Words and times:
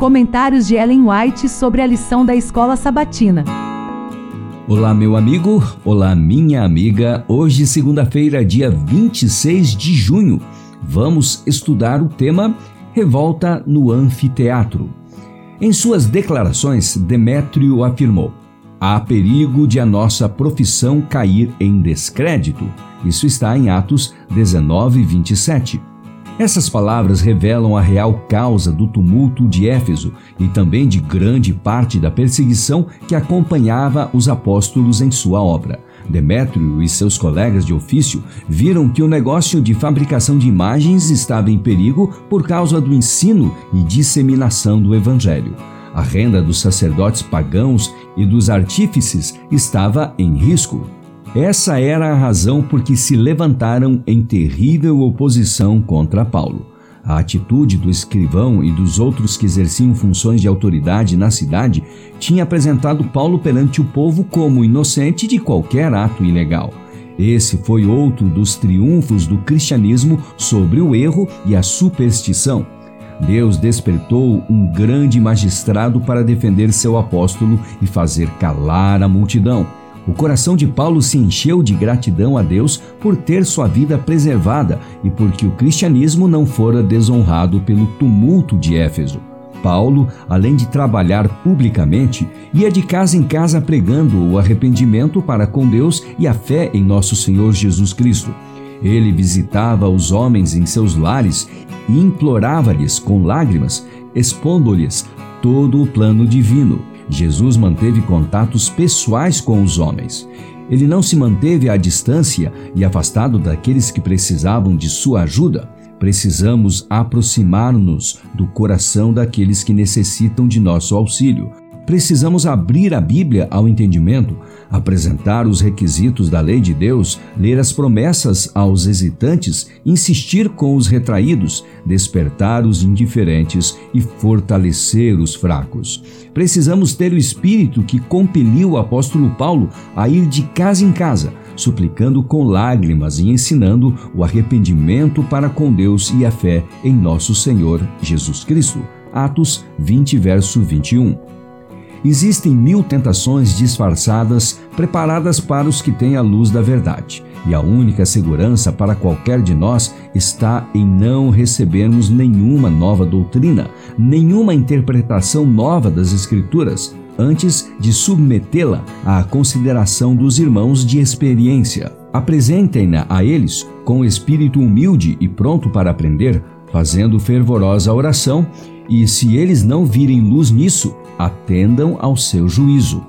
Comentários 0.00 0.66
de 0.66 0.76
Ellen 0.76 1.02
White 1.10 1.46
sobre 1.46 1.82
a 1.82 1.86
lição 1.86 2.24
da 2.24 2.34
escola 2.34 2.74
sabatina. 2.74 3.44
Olá, 4.66 4.94
meu 4.94 5.14
amigo. 5.14 5.62
Olá, 5.84 6.14
minha 6.16 6.64
amiga. 6.64 7.22
Hoje, 7.28 7.66
segunda-feira, 7.66 8.42
dia 8.42 8.70
26 8.70 9.76
de 9.76 9.92
junho, 9.92 10.40
vamos 10.82 11.42
estudar 11.46 12.00
o 12.00 12.08
tema 12.08 12.56
Revolta 12.94 13.62
no 13.66 13.92
Anfiteatro. 13.92 14.88
Em 15.60 15.70
suas 15.70 16.06
declarações, 16.06 16.96
Demétrio 16.96 17.84
afirmou: 17.84 18.32
há 18.80 18.98
perigo 19.00 19.68
de 19.68 19.78
a 19.78 19.84
nossa 19.84 20.30
profissão 20.30 21.02
cair 21.02 21.52
em 21.60 21.78
descrédito. 21.78 22.64
Isso 23.04 23.26
está 23.26 23.54
em 23.54 23.68
Atos 23.68 24.14
19, 24.30 25.02
27. 25.02 25.89
Essas 26.40 26.70
palavras 26.70 27.20
revelam 27.20 27.76
a 27.76 27.82
real 27.82 28.24
causa 28.26 28.72
do 28.72 28.86
tumulto 28.86 29.46
de 29.46 29.68
Éfeso 29.68 30.10
e 30.38 30.48
também 30.48 30.88
de 30.88 30.98
grande 30.98 31.52
parte 31.52 32.00
da 32.00 32.10
perseguição 32.10 32.86
que 33.06 33.14
acompanhava 33.14 34.08
os 34.14 34.26
apóstolos 34.26 35.02
em 35.02 35.10
sua 35.10 35.42
obra. 35.42 35.78
Demétrio 36.08 36.82
e 36.82 36.88
seus 36.88 37.18
colegas 37.18 37.66
de 37.66 37.74
ofício 37.74 38.24
viram 38.48 38.88
que 38.88 39.02
o 39.02 39.06
negócio 39.06 39.60
de 39.60 39.74
fabricação 39.74 40.38
de 40.38 40.48
imagens 40.48 41.10
estava 41.10 41.50
em 41.50 41.58
perigo 41.58 42.08
por 42.30 42.48
causa 42.48 42.80
do 42.80 42.94
ensino 42.94 43.54
e 43.74 43.82
disseminação 43.82 44.80
do 44.80 44.94
evangelho. 44.94 45.54
A 45.92 46.00
renda 46.00 46.40
dos 46.40 46.58
sacerdotes 46.58 47.20
pagãos 47.20 47.94
e 48.16 48.24
dos 48.24 48.48
artífices 48.48 49.38
estava 49.50 50.14
em 50.16 50.38
risco. 50.38 50.86
Essa 51.34 51.78
era 51.78 52.10
a 52.10 52.14
razão 52.14 52.60
por 52.60 52.82
que 52.82 52.96
se 52.96 53.14
levantaram 53.14 54.02
em 54.04 54.20
terrível 54.20 55.00
oposição 55.02 55.80
contra 55.80 56.24
Paulo. 56.24 56.66
A 57.04 57.18
atitude 57.18 57.76
do 57.76 57.88
escrivão 57.88 58.64
e 58.64 58.72
dos 58.72 58.98
outros 58.98 59.36
que 59.36 59.46
exerciam 59.46 59.94
funções 59.94 60.40
de 60.40 60.48
autoridade 60.48 61.16
na 61.16 61.30
cidade 61.30 61.84
tinha 62.18 62.42
apresentado 62.42 63.04
Paulo 63.04 63.38
perante 63.38 63.80
o 63.80 63.84
povo 63.84 64.24
como 64.24 64.64
inocente 64.64 65.28
de 65.28 65.38
qualquer 65.38 65.94
ato 65.94 66.24
ilegal. 66.24 66.74
Esse 67.16 67.58
foi 67.58 67.86
outro 67.86 68.28
dos 68.28 68.56
triunfos 68.56 69.24
do 69.24 69.38
cristianismo 69.38 70.18
sobre 70.36 70.80
o 70.80 70.96
erro 70.96 71.28
e 71.46 71.54
a 71.54 71.62
superstição. 71.62 72.66
Deus 73.20 73.56
despertou 73.56 74.42
um 74.50 74.66
grande 74.72 75.20
magistrado 75.20 76.00
para 76.00 76.24
defender 76.24 76.72
seu 76.72 76.98
apóstolo 76.98 77.60
e 77.80 77.86
fazer 77.86 78.28
calar 78.40 79.00
a 79.00 79.08
multidão. 79.08 79.79
O 80.10 80.12
coração 80.12 80.56
de 80.56 80.66
Paulo 80.66 81.00
se 81.00 81.16
encheu 81.16 81.62
de 81.62 81.72
gratidão 81.72 82.36
a 82.36 82.42
Deus 82.42 82.82
por 83.00 83.16
ter 83.16 83.46
sua 83.46 83.68
vida 83.68 83.96
preservada 83.96 84.80
e 85.04 85.08
porque 85.08 85.46
o 85.46 85.52
cristianismo 85.52 86.26
não 86.26 86.44
fora 86.44 86.82
desonrado 86.82 87.60
pelo 87.60 87.86
tumulto 87.92 88.58
de 88.58 88.76
Éfeso. 88.76 89.20
Paulo, 89.62 90.08
além 90.28 90.56
de 90.56 90.66
trabalhar 90.66 91.28
publicamente, 91.44 92.28
ia 92.52 92.72
de 92.72 92.82
casa 92.82 93.16
em 93.16 93.22
casa 93.22 93.60
pregando 93.60 94.32
o 94.32 94.36
arrependimento 94.36 95.22
para 95.22 95.46
com 95.46 95.64
Deus 95.70 96.04
e 96.18 96.26
a 96.26 96.34
fé 96.34 96.72
em 96.74 96.82
nosso 96.82 97.14
Senhor 97.14 97.52
Jesus 97.52 97.92
Cristo. 97.92 98.34
Ele 98.82 99.12
visitava 99.12 99.88
os 99.88 100.10
homens 100.10 100.56
em 100.56 100.66
seus 100.66 100.96
lares 100.96 101.48
e 101.88 101.96
implorava-lhes 101.96 102.98
com 102.98 103.22
lágrimas, 103.22 103.86
expondo-lhes 104.12 105.08
todo 105.40 105.80
o 105.80 105.86
plano 105.86 106.26
divino. 106.26 106.90
Jesus 107.10 107.56
manteve 107.56 108.00
contatos 108.02 108.68
pessoais 108.68 109.40
com 109.40 109.62
os 109.62 109.78
homens. 109.78 110.28
Ele 110.70 110.86
não 110.86 111.02
se 111.02 111.16
manteve 111.16 111.68
à 111.68 111.76
distância 111.76 112.52
e 112.74 112.84
afastado 112.84 113.38
daqueles 113.38 113.90
que 113.90 114.00
precisavam 114.00 114.76
de 114.76 114.88
sua 114.88 115.22
ajuda. 115.22 115.68
Precisamos 115.98 116.86
aproximar-nos 116.88 118.20
do 118.34 118.46
coração 118.46 119.12
daqueles 119.12 119.64
que 119.64 119.72
necessitam 119.72 120.46
de 120.46 120.60
nosso 120.60 120.96
auxílio. 120.96 121.50
Precisamos 121.86 122.46
abrir 122.46 122.94
a 122.94 123.00
Bíblia 123.00 123.48
ao 123.50 123.68
entendimento, 123.68 124.36
apresentar 124.70 125.46
os 125.46 125.60
requisitos 125.60 126.30
da 126.30 126.40
lei 126.40 126.60
de 126.60 126.72
Deus, 126.72 127.18
ler 127.36 127.58
as 127.58 127.72
promessas 127.72 128.50
aos 128.54 128.86
hesitantes, 128.86 129.68
insistir 129.84 130.48
com 130.50 130.76
os 130.76 130.86
retraídos, 130.86 131.64
despertar 131.84 132.64
os 132.64 132.82
indiferentes 132.82 133.76
e 133.92 134.00
fortalecer 134.00 135.18
os 135.18 135.34
fracos. 135.34 136.02
Precisamos 136.32 136.94
ter 136.94 137.12
o 137.12 137.18
espírito 137.18 137.82
que 137.82 137.98
compeliu 137.98 138.70
o 138.70 138.78
apóstolo 138.78 139.30
Paulo 139.30 139.68
a 139.96 140.08
ir 140.08 140.26
de 140.26 140.42
casa 140.54 140.84
em 140.84 140.92
casa, 140.92 141.32
suplicando 141.56 142.22
com 142.22 142.44
lágrimas 142.44 143.18
e 143.18 143.28
ensinando 143.28 143.94
o 144.14 144.22
arrependimento 144.22 145.22
para 145.24 145.48
com 145.48 145.72
Deus 145.72 146.12
e 146.16 146.24
a 146.24 146.30
fé 146.30 146.64
em 146.84 146.94
nosso 146.94 147.34
Senhor 147.34 147.86
Jesus 148.00 148.44
Cristo. 148.44 148.80
Atos 149.12 149.64
20, 149.78 150.18
verso 150.18 150.60
21. 150.60 151.39
Existem 152.04 152.54
mil 152.54 152.82
tentações 152.82 153.56
disfarçadas 153.56 154.60
preparadas 154.76 155.38
para 155.38 155.68
os 155.68 155.82
que 155.82 155.92
têm 155.92 156.16
a 156.16 156.22
luz 156.22 156.50
da 156.50 156.62
verdade. 156.62 157.22
E 157.46 157.54
a 157.54 157.60
única 157.60 158.04
segurança 158.04 158.72
para 158.72 158.94
qualquer 158.94 159.40
de 159.40 159.54
nós 159.54 159.94
está 160.14 160.66
em 160.74 160.86
não 160.86 161.30
recebermos 161.30 162.10
nenhuma 162.10 162.68
nova 162.68 163.04
doutrina, 163.04 163.70
nenhuma 163.98 164.54
interpretação 164.54 165.46
nova 165.46 165.90
das 165.90 166.12
Escrituras, 166.12 166.94
antes 167.18 167.70
de 167.78 167.92
submetê-la 167.92 168.84
à 169.04 169.22
consideração 169.22 170.14
dos 170.14 170.38
irmãos 170.38 170.84
de 170.84 170.98
experiência. 170.98 171.92
Apresentem-na 172.12 173.06
a 173.08 173.22
eles 173.22 173.66
com 173.84 174.04
espírito 174.04 174.60
humilde 174.60 175.16
e 175.20 175.28
pronto 175.28 175.70
para 175.70 175.90
aprender, 175.90 176.42
fazendo 176.72 177.18
fervorosa 177.18 177.92
oração, 177.92 178.46
e 178.90 179.06
se 179.06 179.36
eles 179.36 179.62
não 179.62 179.86
virem 179.86 180.20
luz 180.20 180.50
nisso, 180.50 180.96
atendam 181.16 181.96
ao 182.00 182.16
seu 182.16 182.48
juízo. 182.48 183.06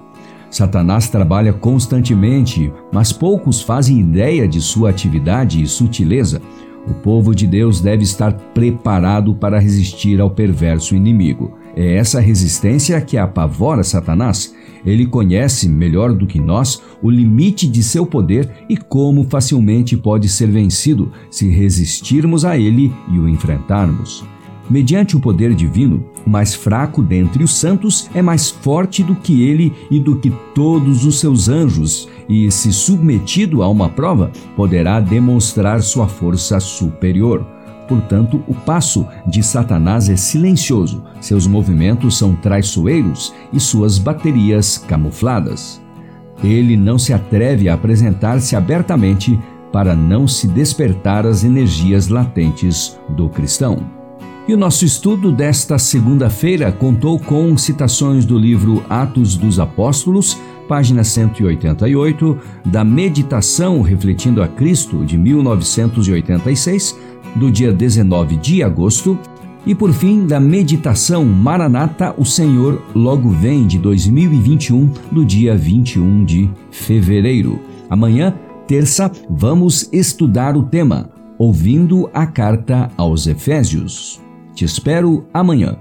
Satanás 0.51 1.09
trabalha 1.09 1.51
constantemente, 1.53 2.71
mas 2.91 3.11
poucos 3.11 3.61
fazem 3.61 3.99
ideia 3.99 4.47
de 4.47 4.61
sua 4.61 4.91
atividade 4.91 5.61
e 5.61 5.67
sutileza. 5.67 6.41
O 6.87 6.93
povo 6.93 7.33
de 7.33 7.47
Deus 7.47 7.79
deve 7.79 8.03
estar 8.03 8.33
preparado 8.33 9.33
para 9.33 9.59
resistir 9.59 10.19
ao 10.19 10.29
perverso 10.29 10.95
inimigo. 10.95 11.57
É 11.75 11.95
essa 11.95 12.19
resistência 12.19 12.99
que 12.99 13.17
apavora 13.17 13.83
Satanás. 13.83 14.53
Ele 14.85 15.05
conhece 15.05 15.69
melhor 15.69 16.13
do 16.13 16.27
que 16.27 16.39
nós 16.39 16.81
o 17.01 17.09
limite 17.09 17.67
de 17.67 17.81
seu 17.81 18.05
poder 18.05 18.49
e 18.67 18.75
como 18.75 19.23
facilmente 19.29 19.95
pode 19.95 20.27
ser 20.27 20.47
vencido 20.47 21.11
se 21.29 21.47
resistirmos 21.49 22.43
a 22.43 22.57
ele 22.57 22.91
e 23.09 23.19
o 23.19 23.29
enfrentarmos. 23.29 24.25
Mediante 24.71 25.17
o 25.17 25.19
poder 25.19 25.53
divino, 25.53 26.05
o 26.25 26.29
mais 26.29 26.55
fraco 26.55 27.03
dentre 27.03 27.43
os 27.43 27.53
santos 27.53 28.09
é 28.15 28.21
mais 28.21 28.49
forte 28.49 29.03
do 29.03 29.13
que 29.13 29.43
ele 29.43 29.73
e 29.91 29.99
do 29.99 30.15
que 30.15 30.31
todos 30.55 31.03
os 31.03 31.19
seus 31.19 31.49
anjos, 31.49 32.07
e, 32.29 32.49
se 32.49 32.71
submetido 32.71 33.63
a 33.63 33.67
uma 33.67 33.89
prova, 33.89 34.31
poderá 34.55 35.01
demonstrar 35.01 35.81
sua 35.81 36.07
força 36.07 36.57
superior. 36.61 37.45
Portanto, 37.85 38.41
o 38.47 38.53
passo 38.53 39.05
de 39.27 39.43
Satanás 39.43 40.07
é 40.07 40.15
silencioso, 40.15 41.03
seus 41.19 41.45
movimentos 41.45 42.17
são 42.17 42.33
traiçoeiros 42.33 43.33
e 43.51 43.59
suas 43.59 43.97
baterias 43.97 44.77
camufladas. 44.77 45.81
Ele 46.41 46.77
não 46.77 46.97
se 46.97 47.11
atreve 47.11 47.67
a 47.67 47.73
apresentar-se 47.73 48.55
abertamente 48.55 49.37
para 49.73 49.93
não 49.93 50.29
se 50.29 50.47
despertar 50.47 51.25
as 51.27 51.43
energias 51.43 52.07
latentes 52.07 52.97
do 53.09 53.27
cristão. 53.27 54.00
E 54.51 54.53
o 54.53 54.57
nosso 54.57 54.83
estudo 54.83 55.31
desta 55.31 55.79
segunda-feira 55.79 56.73
contou 56.73 57.17
com 57.17 57.55
citações 57.55 58.25
do 58.25 58.37
livro 58.37 58.83
Atos 58.89 59.37
dos 59.37 59.61
Apóstolos, 59.61 60.37
página 60.67 61.05
188, 61.05 62.37
da 62.65 62.83
Meditação 62.83 63.81
Refletindo 63.81 64.43
a 64.43 64.49
Cristo, 64.49 65.05
de 65.05 65.17
1986, 65.17 66.99
do 67.33 67.49
dia 67.49 67.71
19 67.71 68.35
de 68.35 68.61
agosto, 68.61 69.17
e 69.65 69.73
por 69.73 69.93
fim, 69.93 70.27
da 70.27 70.37
Meditação 70.37 71.23
Maranata, 71.23 72.13
o 72.17 72.25
Senhor 72.25 72.83
Logo 72.93 73.29
Vem, 73.29 73.65
de 73.65 73.79
2021, 73.79 74.91
do 75.13 75.23
dia 75.23 75.55
21 75.55 76.25
de 76.25 76.49
fevereiro. 76.69 77.57
Amanhã, 77.89 78.35
terça, 78.67 79.09
vamos 79.29 79.87
estudar 79.93 80.57
o 80.57 80.63
tema 80.63 81.09
Ouvindo 81.37 82.09
a 82.13 82.25
Carta 82.25 82.91
aos 82.97 83.27
Efésios. 83.27 84.19
Te 84.55 84.65
espero 84.65 85.27
amanhã. 85.33 85.77